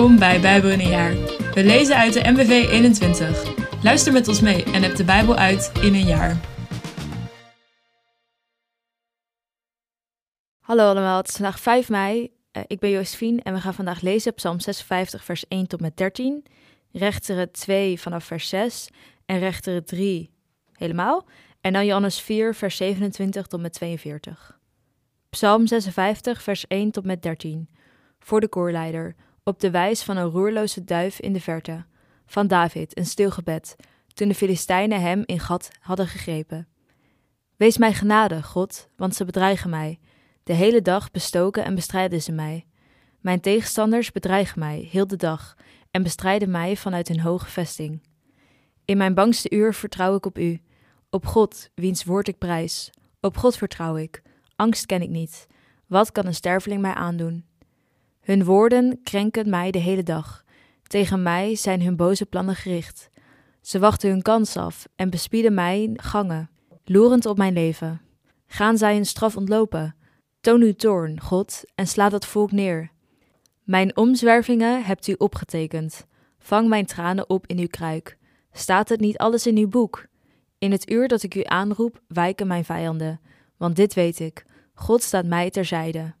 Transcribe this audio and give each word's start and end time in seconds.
Bij 0.00 0.40
Bijbel 0.40 0.70
in 0.70 0.80
een 0.80 0.88
jaar. 0.88 1.14
We 1.54 1.64
lezen 1.64 1.96
uit 1.96 2.12
de 2.12 2.30
MBV 2.30 2.50
21. 2.70 3.54
Luister 3.82 4.12
met 4.12 4.28
ons 4.28 4.40
mee 4.40 4.64
en 4.64 4.82
heb 4.82 4.96
de 4.96 5.04
Bijbel 5.04 5.36
uit 5.36 5.72
in 5.82 5.94
een 5.94 6.06
jaar. 6.06 6.40
Hallo 10.60 10.90
allemaal, 10.90 11.16
het 11.16 11.28
is 11.28 11.34
vandaag 11.34 11.60
5 11.60 11.88
mei. 11.88 12.30
Uh, 12.52 12.62
ik 12.66 12.78
ben 12.78 12.90
Josephine 12.90 13.42
en 13.42 13.54
we 13.54 13.60
gaan 13.60 13.74
vandaag 13.74 14.00
lezen 14.00 14.34
Psalm 14.34 14.60
56, 14.60 15.24
vers 15.24 15.48
1 15.48 15.66
tot 15.66 15.80
met 15.80 15.96
13, 15.96 16.44
Rechteren 16.92 17.52
2 17.52 18.00
vanaf 18.00 18.24
vers 18.24 18.48
6 18.48 18.88
en 19.26 19.38
Rechteren 19.38 19.84
3 19.84 20.30
helemaal. 20.72 21.26
En 21.60 21.72
dan 21.72 21.86
Johannes 21.86 22.20
4, 22.20 22.54
vers 22.54 22.76
27 22.76 23.46
tot 23.46 23.60
met 23.60 23.72
42. 23.72 24.58
Psalm 25.30 25.66
56, 25.66 26.42
vers 26.42 26.66
1 26.66 26.90
tot 26.90 27.04
met 27.04 27.22
13. 27.22 27.68
Voor 28.18 28.40
de 28.40 28.48
koorleider, 28.48 29.14
op 29.50 29.60
de 29.60 29.70
wijs 29.70 30.02
van 30.02 30.16
een 30.16 30.30
roerloze 30.30 30.84
duif 30.84 31.20
in 31.20 31.32
de 31.32 31.40
verte. 31.40 31.84
Van 32.26 32.46
David, 32.46 32.98
een 32.98 33.06
stil 33.06 33.30
gebed, 33.30 33.76
toen 34.14 34.28
de 34.28 34.34
Filistijnen 34.34 35.00
hem 35.00 35.22
in 35.26 35.40
gat 35.40 35.68
hadden 35.80 36.06
gegrepen. 36.06 36.68
Wees 37.56 37.78
mij 37.78 37.92
genade, 37.92 38.42
God, 38.42 38.88
want 38.96 39.14
ze 39.14 39.24
bedreigen 39.24 39.70
mij. 39.70 39.98
De 40.42 40.52
hele 40.52 40.82
dag 40.82 41.10
bestoken 41.10 41.64
en 41.64 41.74
bestrijden 41.74 42.22
ze 42.22 42.32
mij. 42.32 42.66
Mijn 43.20 43.40
tegenstanders 43.40 44.12
bedreigen 44.12 44.58
mij 44.58 44.88
heel 44.90 45.06
de 45.06 45.16
dag 45.16 45.56
en 45.90 46.02
bestrijden 46.02 46.50
mij 46.50 46.76
vanuit 46.76 47.08
hun 47.08 47.20
hoge 47.20 47.46
vesting. 47.46 48.02
In 48.84 48.96
mijn 48.96 49.14
bangste 49.14 49.50
uur 49.50 49.74
vertrouw 49.74 50.14
ik 50.14 50.26
op 50.26 50.38
u, 50.38 50.60
op 51.10 51.26
God, 51.26 51.70
wiens 51.74 52.04
woord 52.04 52.28
ik 52.28 52.38
prijs. 52.38 52.90
Op 53.20 53.36
God 53.36 53.56
vertrouw 53.56 53.96
ik. 53.96 54.22
Angst 54.56 54.86
ken 54.86 55.02
ik 55.02 55.08
niet. 55.08 55.46
Wat 55.86 56.12
kan 56.12 56.26
een 56.26 56.34
sterveling 56.34 56.80
mij 56.80 56.94
aandoen? 56.94 57.49
Hun 58.30 58.44
woorden 58.44 59.02
krenken 59.02 59.48
mij 59.48 59.70
de 59.70 59.78
hele 59.78 60.02
dag. 60.02 60.44
Tegen 60.82 61.22
mij 61.22 61.54
zijn 61.54 61.82
hun 61.82 61.96
boze 61.96 62.26
plannen 62.26 62.54
gericht. 62.54 63.10
Ze 63.60 63.78
wachten 63.78 64.10
hun 64.10 64.22
kans 64.22 64.56
af 64.56 64.86
en 64.96 65.10
bespieden 65.10 65.54
mij 65.54 65.90
gangen, 65.94 66.50
loerend 66.84 67.26
op 67.26 67.36
mijn 67.36 67.52
leven. 67.52 68.00
Gaan 68.46 68.78
zij 68.78 68.94
hun 68.94 69.06
straf 69.06 69.36
ontlopen? 69.36 69.96
Toon 70.40 70.60
uw 70.60 70.74
toorn, 70.74 71.20
God, 71.20 71.62
en 71.74 71.86
sla 71.86 72.08
dat 72.08 72.26
volk 72.26 72.52
neer. 72.52 72.90
Mijn 73.62 73.96
omzwervingen 73.96 74.84
hebt 74.84 75.06
u 75.06 75.14
opgetekend. 75.18 76.06
Vang 76.38 76.68
mijn 76.68 76.86
tranen 76.86 77.30
op 77.30 77.46
in 77.46 77.58
uw 77.58 77.68
kruik. 77.70 78.18
Staat 78.52 78.88
het 78.88 79.00
niet 79.00 79.18
alles 79.18 79.46
in 79.46 79.56
uw 79.56 79.68
boek? 79.68 80.06
In 80.58 80.72
het 80.72 80.90
uur 80.90 81.08
dat 81.08 81.22
ik 81.22 81.34
u 81.34 81.42
aanroep, 81.44 82.02
wijken 82.08 82.46
mijn 82.46 82.64
vijanden. 82.64 83.20
Want 83.56 83.76
dit 83.76 83.94
weet 83.94 84.20
ik: 84.20 84.44
God 84.74 85.02
staat 85.02 85.26
mij 85.26 85.50
terzijde. 85.50 86.18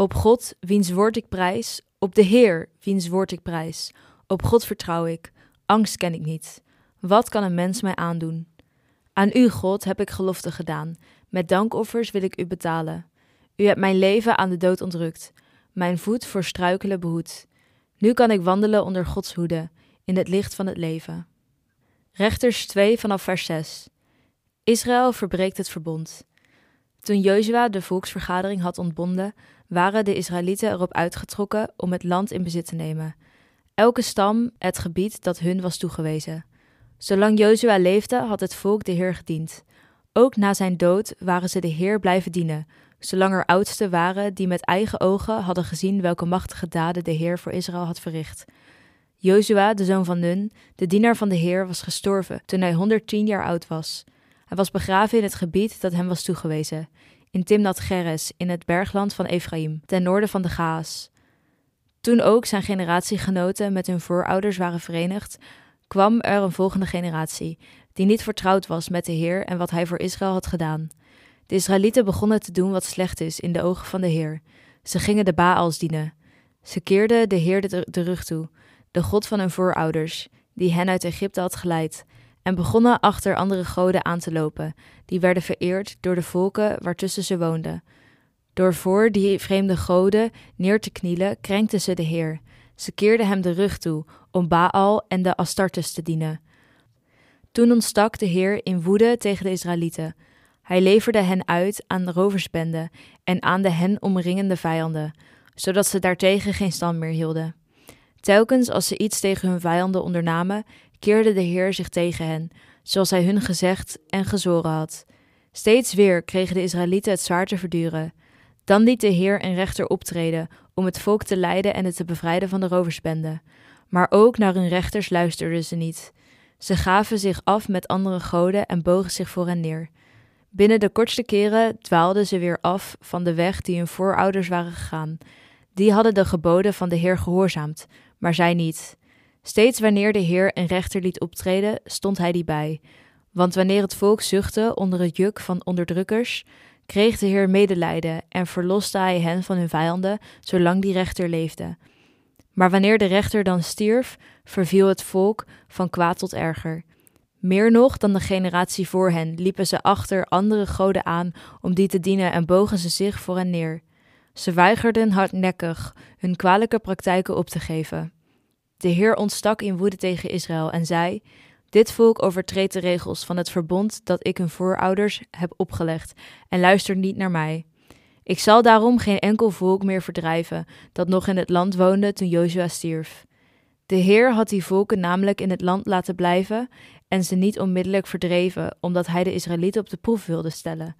Op 0.00 0.14
God, 0.14 0.54
wiens 0.60 0.90
woord 0.90 1.16
ik 1.16 1.28
prijs, 1.28 1.80
op 1.98 2.14
de 2.14 2.22
Heer, 2.22 2.68
wiens 2.80 3.08
woord 3.08 3.32
ik 3.32 3.42
prijs. 3.42 3.92
Op 4.26 4.42
God 4.42 4.64
vertrouw 4.64 5.06
ik, 5.06 5.32
angst 5.66 5.96
ken 5.96 6.14
ik 6.14 6.24
niet. 6.24 6.62
Wat 7.00 7.28
kan 7.28 7.42
een 7.42 7.54
mens 7.54 7.82
mij 7.82 7.94
aandoen? 7.94 8.48
Aan 9.12 9.30
u, 9.32 9.48
God, 9.48 9.84
heb 9.84 10.00
ik 10.00 10.10
gelofte 10.10 10.52
gedaan. 10.52 10.96
Met 11.28 11.48
dankoffers 11.48 12.10
wil 12.10 12.22
ik 12.22 12.40
u 12.40 12.46
betalen. 12.46 13.06
U 13.56 13.64
hebt 13.64 13.78
mijn 13.78 13.98
leven 13.98 14.38
aan 14.38 14.50
de 14.50 14.56
dood 14.56 14.80
ontrukt, 14.80 15.32
mijn 15.72 15.98
voet 15.98 16.26
voor 16.26 16.44
struikelen 16.44 17.00
behoed. 17.00 17.46
Nu 17.96 18.12
kan 18.12 18.30
ik 18.30 18.42
wandelen 18.42 18.84
onder 18.84 19.06
Gods 19.06 19.34
hoede, 19.34 19.70
in 20.04 20.16
het 20.16 20.28
licht 20.28 20.54
van 20.54 20.66
het 20.66 20.76
leven. 20.76 21.26
Rechters 22.12 22.66
2 22.66 22.98
vanaf 22.98 23.22
vers 23.22 23.44
6. 23.44 23.88
Israël 24.64 25.12
verbreekt 25.12 25.56
het 25.56 25.68
verbond. 25.68 26.26
Toen 27.00 27.20
Jozua 27.20 27.68
de 27.68 27.82
volksvergadering 27.82 28.60
had 28.60 28.78
ontbonden, 28.78 29.34
waren 29.68 30.04
de 30.04 30.14
Israëlieten 30.14 30.70
erop 30.70 30.92
uitgetrokken 30.92 31.72
om 31.76 31.92
het 31.92 32.04
land 32.04 32.32
in 32.32 32.42
bezit 32.42 32.66
te 32.66 32.74
nemen. 32.74 33.14
Elke 33.74 34.02
stam 34.02 34.50
het 34.58 34.78
gebied 34.78 35.22
dat 35.22 35.38
hun 35.38 35.60
was 35.60 35.76
toegewezen. 35.76 36.44
Zolang 36.98 37.38
Jozua 37.38 37.78
leefde, 37.78 38.16
had 38.16 38.40
het 38.40 38.54
volk 38.54 38.84
de 38.84 38.92
Heer 38.92 39.14
gediend. 39.14 39.64
Ook 40.12 40.36
na 40.36 40.54
zijn 40.54 40.76
dood 40.76 41.14
waren 41.18 41.50
ze 41.50 41.60
de 41.60 41.68
Heer 41.68 42.00
blijven 42.00 42.32
dienen, 42.32 42.66
zolang 42.98 43.32
er 43.32 43.44
oudsten 43.44 43.90
waren 43.90 44.34
die 44.34 44.46
met 44.46 44.64
eigen 44.64 45.00
ogen 45.00 45.42
hadden 45.42 45.64
gezien 45.64 46.00
welke 46.00 46.24
machtige 46.24 46.68
daden 46.68 47.04
de 47.04 47.10
Heer 47.10 47.38
voor 47.38 47.52
Israël 47.52 47.84
had 47.84 48.00
verricht. 48.00 48.44
Jozua, 49.16 49.74
de 49.74 49.84
zoon 49.84 50.04
van 50.04 50.18
Nun, 50.18 50.52
de 50.74 50.86
dienaar 50.86 51.16
van 51.16 51.28
de 51.28 51.34
Heer, 51.34 51.66
was 51.66 51.82
gestorven 51.82 52.42
toen 52.44 52.60
hij 52.60 52.72
110 52.72 53.26
jaar 53.26 53.44
oud 53.44 53.66
was. 53.66 54.04
Hij 54.44 54.56
was 54.56 54.70
begraven 54.70 55.18
in 55.18 55.24
het 55.24 55.34
gebied 55.34 55.80
dat 55.80 55.92
hem 55.92 56.08
was 56.08 56.22
toegewezen, 56.22 56.88
in 57.30 57.44
Timnat 57.44 57.80
Geres, 57.80 58.32
in 58.36 58.48
het 58.48 58.66
bergland 58.66 59.14
van 59.14 59.24
Ephraim, 59.24 59.80
ten 59.86 60.02
noorden 60.02 60.28
van 60.28 60.42
de 60.42 60.48
Gaas. 60.48 61.10
Toen 62.00 62.20
ook 62.20 62.44
zijn 62.44 62.62
generatiegenoten 62.62 63.72
met 63.72 63.86
hun 63.86 64.00
voorouders 64.00 64.56
waren 64.56 64.80
verenigd, 64.80 65.38
kwam 65.86 66.20
er 66.20 66.42
een 66.42 66.52
volgende 66.52 66.86
generatie, 66.86 67.58
die 67.92 68.06
niet 68.06 68.22
vertrouwd 68.22 68.66
was 68.66 68.88
met 68.88 69.04
de 69.04 69.12
Heer 69.12 69.44
en 69.44 69.58
wat 69.58 69.70
hij 69.70 69.86
voor 69.86 69.98
Israël 69.98 70.32
had 70.32 70.46
gedaan. 70.46 70.88
De 71.46 71.54
Israëlieten 71.54 72.04
begonnen 72.04 72.40
te 72.40 72.52
doen 72.52 72.70
wat 72.70 72.84
slecht 72.84 73.20
is 73.20 73.40
in 73.40 73.52
de 73.52 73.62
ogen 73.62 73.86
van 73.86 74.00
de 74.00 74.06
Heer. 74.06 74.42
Ze 74.82 74.98
gingen 74.98 75.24
de 75.24 75.32
Baals 75.32 75.78
dienen. 75.78 76.14
Ze 76.62 76.80
keerden 76.80 77.28
de 77.28 77.36
Heer 77.36 77.68
de 77.68 78.00
rug 78.02 78.24
toe, 78.24 78.48
de 78.90 79.02
God 79.02 79.26
van 79.26 79.38
hun 79.38 79.50
voorouders, 79.50 80.28
die 80.54 80.72
hen 80.72 80.88
uit 80.88 81.04
Egypte 81.04 81.40
had 81.40 81.56
geleid, 81.56 82.04
en 82.42 82.54
begonnen 82.54 83.00
achter 83.00 83.36
andere 83.36 83.64
goden 83.64 84.04
aan 84.04 84.18
te 84.18 84.32
lopen, 84.32 84.74
die 85.04 85.20
werden 85.20 85.42
vereerd 85.42 85.96
door 86.00 86.14
de 86.14 86.22
volken 86.22 86.76
waartussen 86.82 87.24
ze 87.24 87.38
woonden. 87.38 87.82
Door 88.52 88.74
voor 88.74 89.10
die 89.10 89.38
vreemde 89.38 89.76
goden 89.76 90.30
neer 90.56 90.80
te 90.80 90.90
knielen, 90.90 91.40
krenkten 91.40 91.80
ze 91.80 91.94
de 91.94 92.02
Heer. 92.02 92.40
Ze 92.74 92.92
keerden 92.92 93.26
hem 93.26 93.40
de 93.40 93.50
rug 93.50 93.78
toe 93.78 94.04
om 94.30 94.48
Baal 94.48 95.04
en 95.08 95.22
de 95.22 95.36
Astartes 95.36 95.92
te 95.92 96.02
dienen. 96.02 96.40
Toen 97.52 97.72
ontstak 97.72 98.18
de 98.18 98.26
Heer 98.26 98.66
in 98.66 98.82
woede 98.82 99.16
tegen 99.16 99.44
de 99.44 99.50
Israëlieten. 99.50 100.16
Hij 100.62 100.80
leverde 100.80 101.20
hen 101.20 101.48
uit 101.48 101.84
aan 101.86 102.04
de 102.04 102.12
roversbenden 102.12 102.90
en 103.24 103.42
aan 103.42 103.62
de 103.62 103.70
hen 103.70 104.02
omringende 104.02 104.56
vijanden, 104.56 105.12
zodat 105.54 105.86
ze 105.86 105.98
daartegen 105.98 106.54
geen 106.54 106.72
stand 106.72 106.98
meer 106.98 107.10
hielden. 107.10 107.54
Telkens 108.20 108.70
als 108.70 108.86
ze 108.86 108.98
iets 108.98 109.20
tegen 109.20 109.48
hun 109.48 109.60
vijanden 109.60 110.02
ondernamen, 110.02 110.64
keerde 110.98 111.32
de 111.32 111.40
Heer 111.40 111.74
zich 111.74 111.88
tegen 111.88 112.26
hen, 112.26 112.50
zoals 112.82 113.10
hij 113.10 113.24
hun 113.24 113.40
gezegd 113.40 113.98
en 114.08 114.24
gezoren 114.24 114.70
had. 114.70 115.04
Steeds 115.52 115.94
weer 115.94 116.22
kregen 116.22 116.54
de 116.54 116.62
Israëlieten 116.62 117.12
het 117.12 117.20
zwaar 117.20 117.46
te 117.46 117.58
verduren. 117.58 118.12
Dan 118.64 118.82
liet 118.82 119.00
de 119.00 119.08
Heer 119.08 119.44
een 119.44 119.54
rechter 119.54 119.86
optreden 119.86 120.48
om 120.74 120.84
het 120.84 121.00
volk 121.00 121.22
te 121.22 121.36
leiden 121.36 121.74
en 121.74 121.84
het 121.84 121.96
te 121.96 122.04
bevrijden 122.04 122.48
van 122.48 122.60
de 122.60 122.68
roversbende. 122.68 123.40
Maar 123.88 124.06
ook 124.10 124.38
naar 124.38 124.54
hun 124.54 124.68
rechters 124.68 125.10
luisterden 125.10 125.64
ze 125.64 125.76
niet. 125.76 126.12
Ze 126.58 126.76
gaven 126.76 127.18
zich 127.18 127.40
af 127.44 127.68
met 127.68 127.86
andere 127.86 128.20
goden 128.20 128.66
en 128.66 128.82
bogen 128.82 129.10
zich 129.10 129.28
voor 129.28 129.46
hen 129.46 129.60
neer. 129.60 129.88
Binnen 130.50 130.80
de 130.80 130.88
kortste 130.88 131.22
keren 131.22 131.78
dwaalden 131.80 132.26
ze 132.26 132.38
weer 132.38 132.58
af 132.60 132.96
van 133.00 133.24
de 133.24 133.34
weg 133.34 133.60
die 133.60 133.76
hun 133.76 133.86
voorouders 133.86 134.48
waren 134.48 134.72
gegaan. 134.72 135.18
Die 135.74 135.92
hadden 135.92 136.14
de 136.14 136.24
geboden 136.24 136.74
van 136.74 136.88
de 136.88 136.96
Heer 136.96 137.18
gehoorzaamd, 137.18 137.86
maar 138.18 138.34
zij 138.34 138.54
niet. 138.54 138.96
Steeds 139.48 139.80
wanneer 139.80 140.12
de 140.12 140.18
Heer 140.18 140.50
een 140.54 140.66
rechter 140.66 141.00
liet 141.00 141.20
optreden, 141.20 141.80
stond 141.84 142.18
hij 142.18 142.32
die 142.32 142.44
bij. 142.44 142.80
Want 143.30 143.54
wanneer 143.54 143.82
het 143.82 143.94
volk 143.94 144.20
zuchtte 144.20 144.74
onder 144.74 145.00
het 145.00 145.16
juk 145.16 145.40
van 145.40 145.64
onderdrukkers, 145.64 146.44
kreeg 146.86 147.18
de 147.18 147.26
Heer 147.26 147.50
medelijden 147.50 148.22
en 148.28 148.46
verloste 148.46 148.98
hij 148.98 149.20
hen 149.20 149.42
van 149.42 149.56
hun 149.56 149.68
vijanden, 149.68 150.18
zolang 150.40 150.82
die 150.82 150.92
rechter 150.92 151.28
leefde. 151.28 151.76
Maar 152.52 152.70
wanneer 152.70 152.98
de 152.98 153.04
rechter 153.04 153.44
dan 153.44 153.62
stierf, 153.62 154.16
verviel 154.44 154.88
het 154.88 155.02
volk 155.02 155.46
van 155.68 155.90
kwaad 155.90 156.18
tot 156.18 156.32
erger. 156.32 156.82
Meer 157.38 157.70
nog 157.70 157.96
dan 157.96 158.12
de 158.12 158.20
generatie 158.20 158.88
voor 158.88 159.10
hen 159.10 159.34
liepen 159.34 159.66
ze 159.66 159.82
achter 159.82 160.24
andere 160.24 160.66
goden 160.66 161.06
aan 161.06 161.32
om 161.60 161.74
die 161.74 161.88
te 161.88 162.00
dienen 162.00 162.32
en 162.32 162.46
bogen 162.46 162.78
ze 162.78 162.88
zich 162.88 163.20
voor 163.20 163.36
hen 163.36 163.50
neer. 163.50 163.82
Ze 164.32 164.52
weigerden 164.52 165.10
hardnekkig 165.10 165.96
hun 166.18 166.36
kwalijke 166.36 166.78
praktijken 166.78 167.36
op 167.36 167.48
te 167.48 167.60
geven. 167.60 168.12
De 168.78 168.88
Heer 168.88 169.14
ontstak 169.14 169.62
in 169.62 169.76
woede 169.76 169.96
tegen 169.96 170.30
Israël 170.30 170.70
en 170.70 170.86
zei: 170.86 171.22
Dit 171.68 171.92
volk 171.92 172.22
overtreedt 172.22 172.72
de 172.72 172.80
regels 172.80 173.24
van 173.24 173.36
het 173.36 173.50
verbond 173.50 174.00
dat 174.04 174.26
ik 174.26 174.38
hun 174.38 174.48
voorouders 174.48 175.22
heb 175.30 175.54
opgelegd 175.56 176.12
en 176.48 176.60
luistert 176.60 176.98
niet 176.98 177.16
naar 177.16 177.30
mij. 177.30 177.66
Ik 178.22 178.38
zal 178.38 178.62
daarom 178.62 178.98
geen 178.98 179.18
enkel 179.18 179.50
volk 179.50 179.82
meer 179.84 180.02
verdrijven 180.02 180.66
dat 180.92 181.08
nog 181.08 181.26
in 181.26 181.36
het 181.36 181.50
land 181.50 181.74
woonde 181.76 182.12
toen 182.12 182.28
Jozua 182.28 182.68
stierf. 182.68 183.26
De 183.86 183.96
Heer 183.96 184.32
had 184.32 184.48
die 184.48 184.64
volken 184.64 185.00
namelijk 185.00 185.40
in 185.40 185.50
het 185.50 185.60
land 185.60 185.86
laten 185.86 186.14
blijven 186.14 186.68
en 187.08 187.24
ze 187.24 187.34
niet 187.34 187.60
onmiddellijk 187.60 188.06
verdreven, 188.06 188.76
omdat 188.80 189.06
hij 189.06 189.24
de 189.24 189.34
Israëlieten 189.34 189.80
op 189.80 189.90
de 189.90 189.96
proef 189.96 190.26
wilde 190.26 190.50
stellen. 190.50 190.96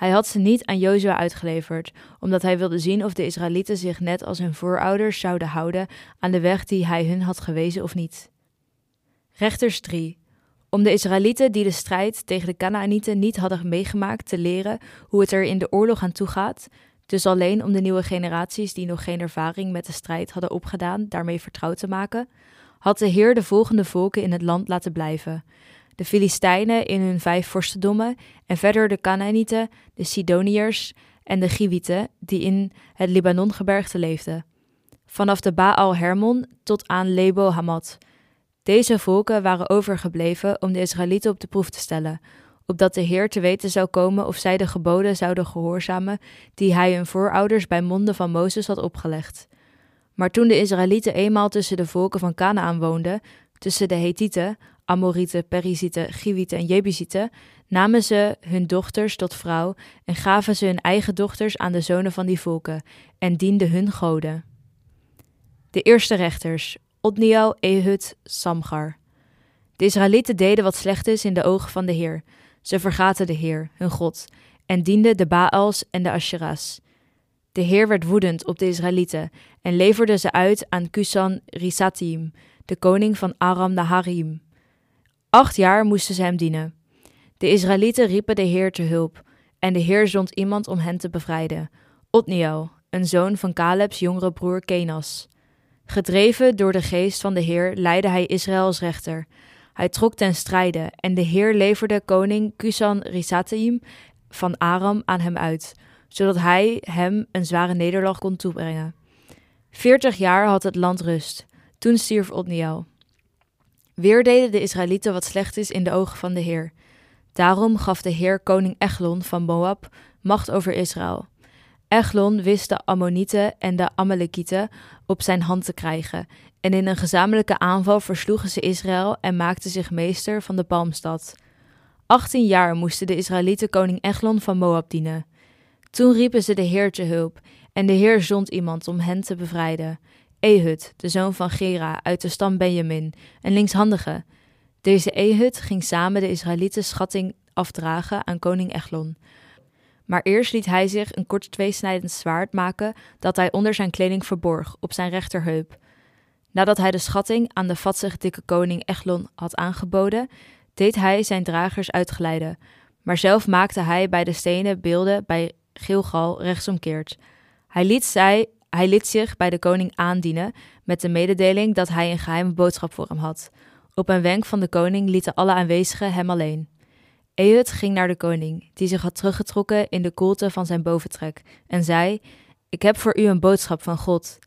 Hij 0.00 0.10
had 0.10 0.26
ze 0.26 0.38
niet 0.38 0.64
aan 0.64 0.78
Jozua 0.78 1.16
uitgeleverd, 1.16 1.92
omdat 2.20 2.42
hij 2.42 2.58
wilde 2.58 2.78
zien 2.78 3.04
of 3.04 3.12
de 3.12 3.24
Israëlieten 3.24 3.76
zich 3.76 4.00
net 4.00 4.24
als 4.24 4.38
hun 4.38 4.54
voorouders 4.54 5.20
zouden 5.20 5.48
houden 5.48 5.86
aan 6.18 6.30
de 6.30 6.40
weg 6.40 6.64
die 6.64 6.86
hij 6.86 7.06
hun 7.06 7.22
had 7.22 7.40
gewezen 7.40 7.82
of 7.82 7.94
niet. 7.94 8.30
Rechters 9.32 9.80
3. 9.80 10.18
Om 10.70 10.82
de 10.82 10.92
Israëlieten 10.92 11.52
die 11.52 11.64
de 11.64 11.70
strijd 11.70 12.26
tegen 12.26 12.46
de 12.46 12.56
Canaanieten 12.56 13.18
niet 13.18 13.36
hadden 13.36 13.68
meegemaakt 13.68 14.28
te 14.28 14.38
leren 14.38 14.78
hoe 15.08 15.20
het 15.20 15.32
er 15.32 15.42
in 15.42 15.58
de 15.58 15.72
oorlog 15.72 16.02
aan 16.02 16.12
toe 16.12 16.26
gaat, 16.26 16.68
dus 17.06 17.26
alleen 17.26 17.64
om 17.64 17.72
de 17.72 17.80
nieuwe 17.80 18.02
generaties 18.02 18.74
die 18.74 18.86
nog 18.86 19.04
geen 19.04 19.20
ervaring 19.20 19.72
met 19.72 19.86
de 19.86 19.92
strijd 19.92 20.30
hadden 20.30 20.50
opgedaan, 20.50 21.06
daarmee 21.08 21.40
vertrouwd 21.40 21.78
te 21.78 21.88
maken, 21.88 22.28
had 22.78 22.98
de 22.98 23.06
Heer 23.06 23.34
de 23.34 23.42
volgende 23.42 23.84
volken 23.84 24.22
in 24.22 24.32
het 24.32 24.42
land 24.42 24.68
laten 24.68 24.92
blijven: 24.92 25.44
de 26.00 26.06
Filistijnen 26.06 26.86
in 26.86 27.00
hun 27.00 27.20
vijf 27.20 27.46
vorstendommen 27.46 28.16
en 28.46 28.56
verder 28.56 28.88
de 28.88 29.00
Canaanieten, 29.00 29.68
de 29.94 30.04
Sidoniërs 30.04 30.92
en 31.22 31.40
de 31.40 31.48
Giwieten 31.48 32.08
die 32.18 32.40
in 32.40 32.72
het 32.94 33.10
Libanongebergte 33.10 33.98
leefden. 33.98 34.44
Vanaf 35.06 35.40
de 35.40 35.52
Baal 35.52 35.96
Hermon 35.96 36.46
tot 36.62 36.88
aan 36.88 37.14
Lebo 37.14 37.50
Hamad. 37.50 37.98
Deze 38.62 38.98
volken 38.98 39.42
waren 39.42 39.70
overgebleven 39.70 40.62
om 40.62 40.72
de 40.72 40.80
Israëlieten 40.80 41.30
op 41.30 41.40
de 41.40 41.46
proef 41.46 41.70
te 41.70 41.78
stellen, 41.78 42.20
opdat 42.66 42.94
de 42.94 43.00
Heer 43.00 43.28
te 43.28 43.40
weten 43.40 43.70
zou 43.70 43.86
komen 43.86 44.26
of 44.26 44.36
zij 44.36 44.56
de 44.56 44.66
geboden 44.66 45.16
zouden 45.16 45.46
gehoorzamen 45.46 46.18
die 46.54 46.74
hij 46.74 46.94
hun 46.94 47.06
voorouders 47.06 47.66
bij 47.66 47.82
monden 47.82 48.14
van 48.14 48.30
Mozes 48.30 48.66
had 48.66 48.78
opgelegd. 48.78 49.48
Maar 50.14 50.30
toen 50.30 50.48
de 50.48 50.60
Israëlieten 50.60 51.14
eenmaal 51.14 51.48
tussen 51.48 51.76
de 51.76 51.86
volken 51.86 52.20
van 52.20 52.34
Canaan 52.34 52.78
woonden, 52.78 53.20
tussen 53.58 53.88
de 53.88 53.94
Hethieten, 53.94 54.56
Amorieten, 54.90 55.48
Perizieten, 55.48 56.12
Giwieten 56.12 56.58
en 56.58 56.64
Jebusieten, 56.64 57.30
namen 57.68 58.02
ze 58.02 58.36
hun 58.40 58.66
dochters 58.66 59.16
tot 59.16 59.34
vrouw 59.34 59.74
en 60.04 60.14
gaven 60.14 60.56
ze 60.56 60.66
hun 60.66 60.80
eigen 60.80 61.14
dochters 61.14 61.58
aan 61.58 61.72
de 61.72 61.80
zonen 61.80 62.12
van 62.12 62.26
die 62.26 62.40
volken 62.40 62.82
en 63.18 63.36
dienden 63.36 63.70
hun 63.70 63.90
goden. 63.90 64.44
De 65.70 65.80
eerste 65.80 66.14
rechters, 66.14 66.76
Otniel, 67.00 67.56
Ehud, 67.60 68.16
Samgar. 68.24 68.96
De 69.76 69.84
Israëlieten 69.84 70.36
deden 70.36 70.64
wat 70.64 70.76
slecht 70.76 71.06
is 71.06 71.24
in 71.24 71.34
de 71.34 71.44
ogen 71.44 71.70
van 71.70 71.86
de 71.86 71.92
Heer. 71.92 72.22
Ze 72.62 72.80
vergaten 72.80 73.26
de 73.26 73.32
Heer, 73.32 73.70
hun 73.74 73.90
God, 73.90 74.24
en 74.66 74.82
dienden 74.82 75.16
de 75.16 75.26
Baals 75.26 75.84
en 75.90 76.02
de 76.02 76.10
Asherahs. 76.10 76.80
De 77.52 77.60
Heer 77.60 77.88
werd 77.88 78.04
woedend 78.04 78.46
op 78.46 78.58
de 78.58 78.66
Israëlieten 78.66 79.30
en 79.62 79.76
leverde 79.76 80.18
ze 80.18 80.32
uit 80.32 80.66
aan 80.68 80.90
Kusan 80.90 81.40
Risatim, 81.46 82.32
de 82.64 82.76
koning 82.76 83.18
van 83.18 83.34
Aram 83.38 83.72
Naharim. 83.72 84.48
Acht 85.30 85.56
jaar 85.56 85.84
moesten 85.84 86.14
ze 86.14 86.22
hem 86.22 86.36
dienen. 86.36 86.74
De 87.36 87.50
Israëlieten 87.50 88.06
riepen 88.06 88.34
de 88.34 88.42
Heer 88.42 88.72
te 88.72 88.82
hulp, 88.82 89.22
en 89.58 89.72
de 89.72 89.78
Heer 89.78 90.08
zond 90.08 90.30
iemand 90.30 90.68
om 90.68 90.78
hen 90.78 90.98
te 90.98 91.10
bevrijden: 91.10 91.70
Otniel, 92.10 92.70
een 92.90 93.06
zoon 93.06 93.36
van 93.36 93.52
Calebs 93.52 93.98
jongere 93.98 94.32
broer 94.32 94.60
Kenas. 94.60 95.28
Gedreven 95.84 96.56
door 96.56 96.72
de 96.72 96.82
geest 96.82 97.20
van 97.20 97.34
de 97.34 97.40
Heer 97.40 97.74
leidde 97.74 98.08
hij 98.08 98.26
Israël 98.26 98.64
als 98.64 98.80
rechter. 98.80 99.26
Hij 99.72 99.88
trok 99.88 100.14
ten 100.14 100.34
strijde, 100.34 100.92
en 100.96 101.14
de 101.14 101.20
Heer 101.20 101.54
leverde 101.54 102.00
koning 102.04 102.52
Kusan 102.56 103.00
Risataim 103.00 103.80
van 104.28 104.58
Aram 104.58 105.02
aan 105.04 105.20
hem 105.20 105.36
uit, 105.36 105.74
zodat 106.08 106.38
hij 106.38 106.78
hem 106.80 107.26
een 107.32 107.46
zware 107.46 107.74
nederlaag 107.74 108.18
kon 108.18 108.36
toebrengen. 108.36 108.94
Veertig 109.70 110.16
jaar 110.16 110.46
had 110.46 110.62
het 110.62 110.76
land 110.76 111.00
rust. 111.00 111.46
Toen 111.78 111.96
stierf 111.96 112.30
Otniel. 112.30 112.86
Weer 114.00 114.22
deden 114.22 114.50
de 114.50 114.60
Israëlieten 114.60 115.12
wat 115.12 115.24
slecht 115.24 115.56
is 115.56 115.70
in 115.70 115.84
de 115.84 115.92
ogen 115.92 116.16
van 116.16 116.34
de 116.34 116.40
Heer. 116.40 116.72
Daarom 117.32 117.76
gaf 117.76 118.02
de 118.02 118.10
Heer 118.10 118.40
koning 118.40 118.74
Eglon 118.78 119.22
van 119.22 119.42
Moab 119.42 119.88
macht 120.20 120.50
over 120.50 120.72
Israël. 120.72 121.26
Eglon 121.88 122.42
wist 122.42 122.68
de 122.68 122.80
Ammonieten 122.84 123.58
en 123.58 123.76
de 123.76 123.88
Amalekieten 123.94 124.68
op 125.06 125.22
zijn 125.22 125.42
hand 125.42 125.64
te 125.64 125.72
krijgen, 125.72 126.26
en 126.60 126.72
in 126.72 126.86
een 126.86 126.96
gezamenlijke 126.96 127.58
aanval 127.58 128.00
versloegen 128.00 128.48
ze 128.48 128.60
Israël 128.60 129.16
en 129.20 129.36
maakten 129.36 129.70
zich 129.70 129.90
meester 129.90 130.42
van 130.42 130.56
de 130.56 130.64
Palmstad. 130.64 131.34
Achttien 132.06 132.46
jaar 132.46 132.74
moesten 132.74 133.06
de 133.06 133.16
Israëlieten 133.16 133.70
koning 133.70 134.02
Eglon 134.02 134.40
van 134.40 134.58
Moab 134.58 134.90
dienen. 134.90 135.26
Toen 135.90 136.12
riepen 136.12 136.42
ze 136.42 136.54
de 136.54 136.62
Heer 136.62 136.90
te 136.90 137.02
hulp, 137.02 137.40
en 137.72 137.86
de 137.86 137.92
Heer 137.92 138.22
zond 138.22 138.48
iemand 138.48 138.88
om 138.88 139.00
hen 139.00 139.20
te 139.20 139.34
bevrijden. 139.34 139.98
Ehud, 140.40 140.92
de 140.96 141.08
zoon 141.08 141.34
van 141.34 141.50
Gera, 141.50 142.00
uit 142.02 142.20
de 142.20 142.28
stam 142.28 142.56
Benjamin, 142.56 143.12
een 143.40 143.52
linkshandige. 143.52 144.24
Deze 144.80 145.10
Ehud 145.10 145.56
ging 145.60 145.84
samen 145.84 146.20
de 146.20 146.30
Israëlieten 146.30 146.84
schatting 146.84 147.34
afdragen 147.52 148.26
aan 148.26 148.38
koning 148.38 148.74
Eglon. 148.74 149.16
Maar 150.04 150.22
eerst 150.22 150.52
liet 150.52 150.66
hij 150.66 150.88
zich 150.88 151.16
een 151.16 151.26
kort 151.26 151.50
tweesnijdend 151.50 152.10
zwaard 152.10 152.52
maken 152.52 152.94
dat 153.18 153.36
hij 153.36 153.52
onder 153.52 153.74
zijn 153.74 153.90
kleding 153.90 154.26
verborg, 154.26 154.76
op 154.80 154.92
zijn 154.92 155.10
rechterheup. 155.10 155.78
Nadat 156.50 156.76
hij 156.76 156.90
de 156.90 156.98
schatting 156.98 157.50
aan 157.52 157.66
de 157.66 157.76
vatsig 157.76 158.16
dikke 158.16 158.42
koning 158.44 158.86
Eglon 158.86 159.28
had 159.34 159.56
aangeboden, 159.56 160.28
deed 160.74 160.94
hij 160.94 161.22
zijn 161.22 161.44
dragers 161.44 161.90
uitgeleiden. 161.90 162.58
Maar 163.02 163.18
zelf 163.18 163.46
maakte 163.46 163.80
hij 163.80 164.08
bij 164.08 164.24
de 164.24 164.32
stenen 164.32 164.80
beelden 164.80 165.24
bij 165.26 165.52
Gilgal 165.72 166.42
rechtsomkeerd. 166.42 167.18
Hij 167.68 167.84
liet, 167.84 168.04
zij, 168.04 168.46
hij 168.70 168.88
liet 168.88 169.06
zich 169.06 169.36
bij 169.36 169.50
de 169.50 169.58
koning 169.58 169.92
aandienen 169.94 170.52
met 170.84 171.00
de 171.00 171.08
mededeling 171.08 171.74
dat 171.74 171.88
hij 171.88 172.10
een 172.10 172.18
geheime 172.18 172.52
boodschap 172.52 172.92
voor 172.92 173.06
hem 173.08 173.18
had. 173.18 173.50
Op 173.94 174.08
een 174.08 174.22
wenk 174.22 174.44
van 174.44 174.60
de 174.60 174.68
koning 174.68 175.08
lieten 175.08 175.34
alle 175.34 175.52
aanwezigen 175.52 176.12
hem 176.12 176.30
alleen. 176.30 176.68
Ehud 177.34 177.70
ging 177.70 177.94
naar 177.94 178.08
de 178.08 178.16
koning, 178.16 178.70
die 178.74 178.88
zich 178.88 179.02
had 179.02 179.14
teruggetrokken 179.14 179.88
in 179.88 180.02
de 180.02 180.10
koelte 180.10 180.50
van 180.50 180.66
zijn 180.66 180.82
boventrek, 180.82 181.42
en 181.66 181.84
zei: 181.84 182.20
Ik 182.68 182.82
heb 182.82 182.96
voor 182.96 183.18
u 183.18 183.22
een 183.22 183.40
boodschap 183.40 183.82
van 183.82 183.98
God. 183.98 184.38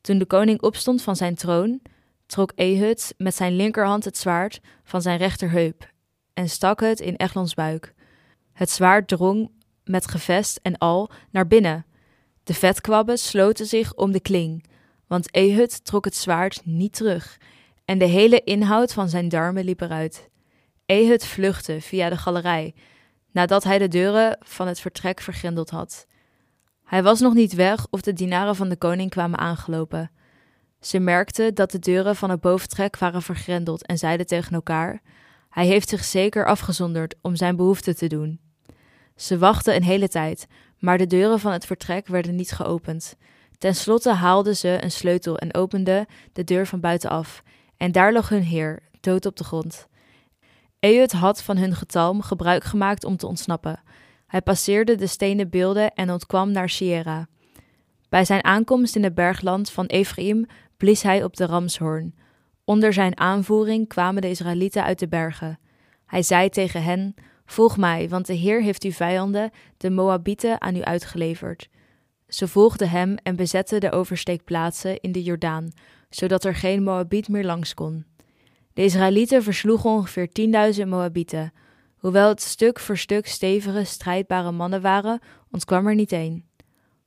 Toen 0.00 0.18
de 0.18 0.26
koning 0.26 0.62
opstond 0.62 1.02
van 1.02 1.16
zijn 1.16 1.34
troon, 1.34 1.80
trok 2.26 2.52
Ehud 2.54 3.14
met 3.16 3.34
zijn 3.34 3.56
linkerhand 3.56 4.04
het 4.04 4.18
zwaard 4.18 4.60
van 4.84 5.02
zijn 5.02 5.18
rechterheup 5.18 5.94
en 6.34 6.48
stak 6.48 6.80
het 6.80 7.00
in 7.00 7.14
Eglons 7.16 7.54
buik. 7.54 7.94
Het 8.52 8.70
zwaard 8.70 9.08
drong 9.08 9.50
met 9.84 10.08
gevest 10.08 10.58
en 10.62 10.78
al 10.78 11.10
naar 11.30 11.46
binnen. 11.46 11.86
De 12.46 12.54
vetkwabben 12.54 13.18
sloten 13.18 13.66
zich 13.66 13.94
om 13.94 14.12
de 14.12 14.20
kling, 14.20 14.64
want 15.06 15.30
Ehud 15.30 15.84
trok 15.84 16.04
het 16.04 16.16
zwaard 16.16 16.60
niet 16.64 16.92
terug 16.92 17.38
en 17.84 17.98
de 17.98 18.04
hele 18.04 18.42
inhoud 18.44 18.92
van 18.92 19.08
zijn 19.08 19.28
darmen 19.28 19.64
liep 19.64 19.80
eruit. 19.80 20.28
Ehud 20.84 21.26
vluchtte 21.26 21.80
via 21.80 22.08
de 22.08 22.16
galerij, 22.16 22.74
nadat 23.32 23.64
hij 23.64 23.78
de 23.78 23.88
deuren 23.88 24.38
van 24.40 24.66
het 24.66 24.80
vertrek 24.80 25.20
vergrendeld 25.20 25.70
had. 25.70 26.06
Hij 26.84 27.02
was 27.02 27.20
nog 27.20 27.34
niet 27.34 27.54
weg 27.54 27.86
of 27.90 28.00
de 28.00 28.12
dienaren 28.12 28.56
van 28.56 28.68
de 28.68 28.76
koning 28.76 29.10
kwamen 29.10 29.38
aangelopen. 29.38 30.10
Ze 30.80 30.98
merkten 30.98 31.54
dat 31.54 31.70
de 31.70 31.78
deuren 31.78 32.16
van 32.16 32.30
het 32.30 32.40
boventrek 32.40 32.98
waren 32.98 33.22
vergrendeld 33.22 33.86
en 33.86 33.98
zeiden 33.98 34.26
tegen 34.26 34.54
elkaar: 34.54 35.02
Hij 35.50 35.66
heeft 35.66 35.88
zich 35.88 36.04
zeker 36.04 36.46
afgezonderd 36.46 37.14
om 37.22 37.36
zijn 37.36 37.56
behoefte 37.56 37.94
te 37.94 38.06
doen. 38.06 38.45
Ze 39.16 39.38
wachten 39.38 39.74
een 39.74 39.82
hele 39.82 40.08
tijd, 40.08 40.46
maar 40.78 40.98
de 40.98 41.06
deuren 41.06 41.40
van 41.40 41.52
het 41.52 41.66
vertrek 41.66 42.06
werden 42.06 42.34
niet 42.34 42.52
geopend. 42.52 43.16
Ten 43.58 43.74
slotte 43.74 44.12
haalden 44.12 44.56
ze 44.56 44.78
een 44.82 44.90
sleutel 44.90 45.38
en 45.38 45.54
openden 45.54 46.06
de 46.32 46.44
deur 46.44 46.66
van 46.66 46.80
buitenaf, 46.80 47.42
en 47.76 47.92
daar 47.92 48.12
lag 48.12 48.28
hun 48.28 48.42
heer, 48.42 48.82
dood 49.00 49.26
op 49.26 49.36
de 49.36 49.44
grond. 49.44 49.86
Ehud 50.78 51.12
had 51.12 51.42
van 51.42 51.56
hun 51.56 51.74
getalm 51.74 52.22
gebruik 52.22 52.64
gemaakt 52.64 53.04
om 53.04 53.16
te 53.16 53.26
ontsnappen. 53.26 53.82
Hij 54.26 54.42
passeerde 54.42 54.94
de 54.94 55.06
stenen 55.06 55.50
beelden 55.50 55.94
en 55.94 56.10
ontkwam 56.10 56.50
naar 56.50 56.68
Sierra. 56.68 57.28
Bij 58.08 58.24
zijn 58.24 58.44
aankomst 58.44 58.96
in 58.96 59.04
het 59.04 59.14
bergland 59.14 59.70
van 59.70 59.86
Ephraim 59.86 60.46
blies 60.76 61.02
hij 61.02 61.24
op 61.24 61.36
de 61.36 61.46
ramshoorn. 61.46 62.14
Onder 62.64 62.92
zijn 62.92 63.18
aanvoering 63.18 63.88
kwamen 63.88 64.22
de 64.22 64.30
Israëlieten 64.30 64.84
uit 64.84 64.98
de 64.98 65.08
bergen. 65.08 65.58
Hij 66.06 66.22
zei 66.22 66.48
tegen 66.48 66.82
hen: 66.82 67.14
Volg 67.46 67.76
mij, 67.76 68.08
want 68.08 68.26
de 68.26 68.34
Heer 68.34 68.62
heeft 68.62 68.82
uw 68.82 68.92
vijanden, 68.92 69.50
de 69.76 69.90
Moabieten, 69.90 70.60
aan 70.60 70.76
u 70.76 70.82
uitgeleverd. 70.82 71.68
Ze 72.28 72.48
volgden 72.48 72.90
hem 72.90 73.16
en 73.22 73.36
bezetten 73.36 73.80
de 73.80 73.92
oversteekplaatsen 73.92 75.00
in 75.00 75.12
de 75.12 75.22
Jordaan, 75.22 75.72
zodat 76.10 76.44
er 76.44 76.54
geen 76.54 76.82
Moabiet 76.82 77.28
meer 77.28 77.44
langs 77.44 77.74
kon. 77.74 78.04
De 78.72 78.82
Israëlieten 78.82 79.42
versloegen 79.42 79.90
ongeveer 79.90 80.28
10.000 80.80 80.86
Moabieten. 80.86 81.52
Hoewel 81.96 82.28
het 82.28 82.42
stuk 82.42 82.78
voor 82.78 82.96
stuk 82.96 83.26
stevige, 83.26 83.84
strijdbare 83.84 84.52
mannen 84.52 84.80
waren, 84.80 85.20
ontkwam 85.50 85.86
er 85.86 85.94
niet 85.94 86.12
één. 86.12 86.44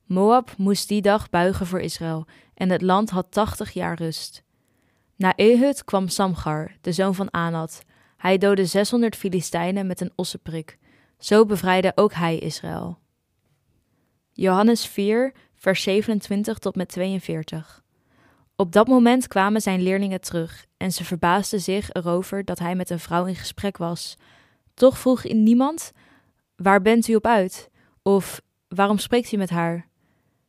Moab 0.04 0.54
moest 0.56 0.88
die 0.88 1.02
dag 1.02 1.30
buigen 1.30 1.66
voor 1.66 1.80
Israël 1.80 2.26
en 2.54 2.70
het 2.70 2.82
land 2.82 3.10
had 3.10 3.26
80 3.30 3.70
jaar 3.70 3.96
rust. 3.96 4.42
Na 5.16 5.36
Ehud 5.36 5.84
kwam 5.84 6.08
Samgar, 6.08 6.76
de 6.80 6.92
zoon 6.92 7.14
van 7.14 7.32
Anat. 7.32 7.82
Hij 8.20 8.38
doodde 8.38 8.66
600 8.66 9.16
Filistijnen 9.16 9.86
met 9.86 10.00
een 10.00 10.12
ossenprik. 10.14 10.78
Zo 11.18 11.44
bevrijdde 11.44 11.92
ook 11.94 12.12
hij 12.12 12.38
Israël. 12.38 12.98
Johannes 14.32 14.86
4, 14.86 15.32
vers 15.54 15.82
27 15.82 16.58
tot 16.58 16.76
met 16.76 16.88
42. 16.88 17.82
Op 18.56 18.72
dat 18.72 18.88
moment 18.88 19.28
kwamen 19.28 19.60
zijn 19.60 19.82
leerlingen 19.82 20.20
terug 20.20 20.66
en 20.76 20.92
ze 20.92 21.04
verbaasden 21.04 21.60
zich 21.60 21.92
erover 21.92 22.44
dat 22.44 22.58
hij 22.58 22.74
met 22.74 22.90
een 22.90 22.98
vrouw 22.98 23.24
in 23.24 23.36
gesprek 23.36 23.76
was. 23.76 24.16
Toch 24.74 24.98
vroeg 24.98 25.24
niemand: 25.24 25.92
Waar 26.56 26.82
bent 26.82 27.08
u 27.08 27.14
op 27.14 27.26
uit? 27.26 27.70
Of 28.02 28.40
waarom 28.68 28.98
spreekt 28.98 29.32
u 29.32 29.36
met 29.36 29.50
haar? 29.50 29.88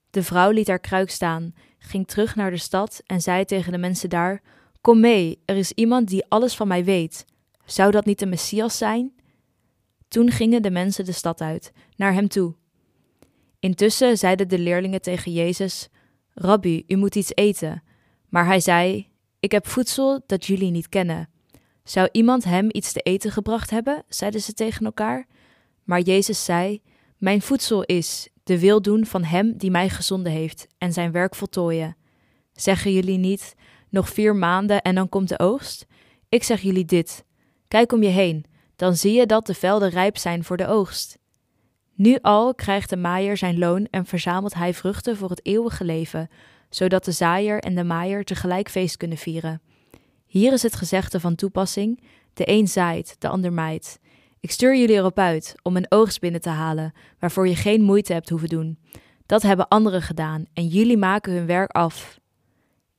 De 0.10 0.24
vrouw 0.24 0.50
liet 0.50 0.68
haar 0.68 0.80
kruik 0.80 1.10
staan, 1.10 1.54
ging 1.80 2.08
terug 2.08 2.36
naar 2.36 2.52
de 2.52 2.58
stad 2.58 3.02
en 3.06 3.22
zei 3.22 3.46
tegen 3.46 3.72
de 3.72 3.78
mensen 3.78 4.10
daar: 4.10 4.42
Kom 4.82 5.00
mee, 5.00 5.42
er 5.46 5.56
is 5.56 5.72
iemand 5.72 6.08
die 6.08 6.26
alles 6.28 6.56
van 6.56 6.68
mij 6.68 6.84
weet. 6.84 7.26
Zou 7.72 7.92
dat 7.92 8.06
niet 8.06 8.20
de 8.20 8.26
Messias 8.26 8.78
zijn? 8.78 9.14
Toen 10.08 10.32
gingen 10.32 10.62
de 10.62 10.72
mensen 10.72 11.06
de 11.06 11.12
stad 11.12 11.42
uit, 11.42 11.72
naar 11.96 12.14
hem 12.14 12.28
toe. 12.28 12.56
Intussen 13.60 14.18
zeiden 14.18 14.48
de 14.48 14.60
leerlingen 14.60 15.02
tegen 15.02 15.32
Jezus: 15.32 15.90
Rabbi, 16.34 16.84
u 16.88 16.96
moet 16.96 17.16
iets 17.16 17.32
eten. 17.36 17.84
Maar 18.30 18.46
hij 18.46 18.60
zei: 18.60 19.10
Ik 19.40 19.52
heb 19.52 19.68
voedsel 19.68 20.24
dat 20.26 20.46
jullie 20.46 20.72
niet 20.72 20.90
kennen. 20.90 21.30
Zou 21.84 22.10
iemand 22.12 22.44
hem 22.44 22.68
iets 22.72 22.92
te 22.92 23.00
eten 23.00 23.32
gebracht 23.32 23.70
hebben? 23.70 24.04
zeiden 24.08 24.42
ze 24.42 24.54
tegen 24.54 24.86
elkaar. 24.86 25.28
Maar 25.84 26.00
Jezus 26.00 26.46
zei: 26.46 26.82
Mijn 27.18 27.42
voedsel 27.42 27.84
is 27.84 28.30
de 28.44 28.60
wil 28.60 28.82
doen 28.82 29.06
van 29.06 29.24
hem 29.24 29.58
die 29.58 29.72
mij 29.72 29.90
gezonden 29.90 30.32
heeft 30.32 30.68
en 30.78 30.94
zijn 30.94 31.12
werk 31.12 31.36
voltooien. 31.36 31.98
Zeggen 32.54 32.94
jullie 32.94 33.18
niet: 33.18 33.56
Nog 33.90 34.10
vier 34.10 34.36
maanden 34.36 34.82
en 34.82 34.96
dan 34.96 35.10
komt 35.10 35.30
de 35.30 35.40
oogst? 35.40 35.86
Ik 36.30 36.44
zeg 36.44 36.62
jullie 36.62 36.86
dit: 36.86 37.26
Kijk 37.72 37.92
om 37.92 38.04
je 38.04 38.10
heen, 38.10 38.46
dan 38.76 38.96
zie 38.96 39.14
je 39.14 39.26
dat 39.26 39.46
de 39.46 39.54
velden 39.54 39.90
rijp 39.90 40.18
zijn 40.18 40.44
voor 40.44 40.58
de 40.58 40.68
oogst. 40.68 41.18
Nu 41.96 42.18
al 42.22 42.56
krijgt 42.56 42.90
de 42.90 42.98
maaier 42.98 43.38
zijn 43.38 43.58
loon 43.58 43.88
en 43.92 44.06
verzamelt 44.06 44.54
hij 44.54 44.74
vruchten 44.74 45.18
voor 45.18 45.30
het 45.30 45.46
eeuwige 45.46 45.84
leven, 45.84 46.30
zodat 46.70 47.06
de 47.06 47.12
zaaier 47.12 47.60
en 47.60 47.76
de 47.76 47.84
maaier 47.84 48.24
tegelijk 48.24 48.70
feest 48.70 48.98
kunnen 48.98 49.18
vieren. 49.18 49.62
Hier 50.26 50.54
is 50.54 50.62
het 50.62 50.76
gezegde 50.76 51.20
van 51.20 51.36
toepassing: 51.36 52.04
de 52.34 52.50
een 52.50 52.68
zaait, 52.68 53.16
de 53.20 53.28
ander 53.28 53.54
maait. 53.54 54.00
Ik 54.40 54.52
stuur 54.52 54.78
jullie 54.78 54.96
erop 54.96 55.20
uit 55.20 55.56
om 55.62 55.76
een 55.76 55.92
oogst 55.92 56.20
binnen 56.20 56.42
te 56.42 56.50
halen, 56.50 56.94
waarvoor 57.20 57.48
je 57.48 57.56
geen 57.56 57.82
moeite 57.82 58.14
hebt 58.14 58.30
hoeven 58.30 58.50
doen. 58.50 58.80
Dat 59.26 59.42
hebben 59.42 59.68
anderen 59.68 60.02
gedaan 60.02 60.46
en 60.54 60.68
jullie 60.68 60.98
maken 60.98 61.34
hun 61.34 61.46
werk 61.46 61.72
af. 61.72 62.20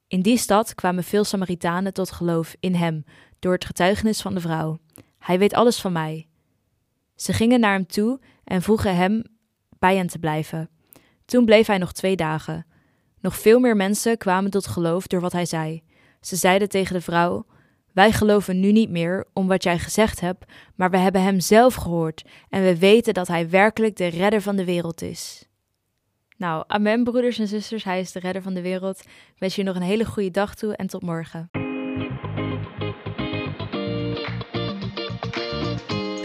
In 0.09 0.23
die 0.23 0.39
stad 0.39 0.75
kwamen 0.75 1.05
veel 1.05 1.25
Samaritanen 1.25 1.93
tot 1.93 2.11
geloof 2.11 2.55
in 2.61 2.75
hem 2.75 3.05
door 3.43 3.53
het 3.53 3.65
getuigenis 3.65 4.21
van 4.21 4.35
de 4.35 4.41
vrouw. 4.41 4.79
Hij 5.19 5.39
weet 5.39 5.55
alles 5.55 5.81
van 5.81 5.93
mij. 5.93 6.29
Ze 7.15 7.33
gingen 7.33 7.61
naar 7.61 7.73
hem 7.73 7.87
toe 7.87 8.21
en 8.45 8.63
vroegen 8.63 8.97
hem 8.97 9.23
bij 9.79 9.97
hen 9.97 10.07
te 10.07 10.19
blijven. 10.19 10.71
Toen 11.25 11.45
bleef 11.45 11.67
hij 11.67 11.79
nog 11.79 11.93
twee 11.93 12.17
dagen. 12.17 12.67
Nog 13.21 13.39
veel 13.39 13.61
meer 13.61 13.77
mensen 13.77 14.19
kwamen 14.19 14.51
tot 14.51 14.67
geloof 14.67 15.07
door 15.07 15.21
wat 15.21 15.33
hij 15.33 15.47
zei. 15.47 15.83
Ze 16.21 16.37
zeiden 16.37 16.69
tegen 16.69 16.95
de 16.95 17.01
vrouw: 17.01 17.47
Wij 17.93 18.13
geloven 18.13 18.61
nu 18.61 18.73
niet 18.73 18.91
meer 18.91 19.27
om 19.33 19.47
wat 19.47 19.63
jij 19.63 19.79
gezegd 19.79 20.21
hebt, 20.21 20.45
maar 20.75 20.91
we 20.91 20.99
hebben 20.99 21.23
hem 21.23 21.41
zelf 21.41 21.75
gehoord 21.75 22.25
en 22.49 22.63
we 22.63 22.79
weten 22.79 23.15
dat 23.15 23.29
hij 23.29 23.51
werkelijk 23.51 23.97
de 23.97 24.07
redder 24.07 24.43
van 24.43 24.57
de 24.57 24.65
wereld 24.65 25.03
is. 25.03 25.49
Nou, 26.37 26.65
amen, 26.67 27.05
broeders 27.05 27.39
en 27.39 27.49
zusters, 27.49 27.85
hij 27.85 28.01
is 28.01 28.13
de 28.13 28.21
redder 28.21 28.43
van 28.43 28.55
de 28.55 28.63
wereld. 28.63 29.03
Wens 29.39 29.57
je 29.57 29.63
nog 29.63 29.77
een 29.77 29.83
hele 29.83 30.05
goede 30.05 30.31
dag 30.31 30.55
toe 30.55 30.77
en 30.77 30.87
tot 30.87 31.03
morgen. 31.03 31.62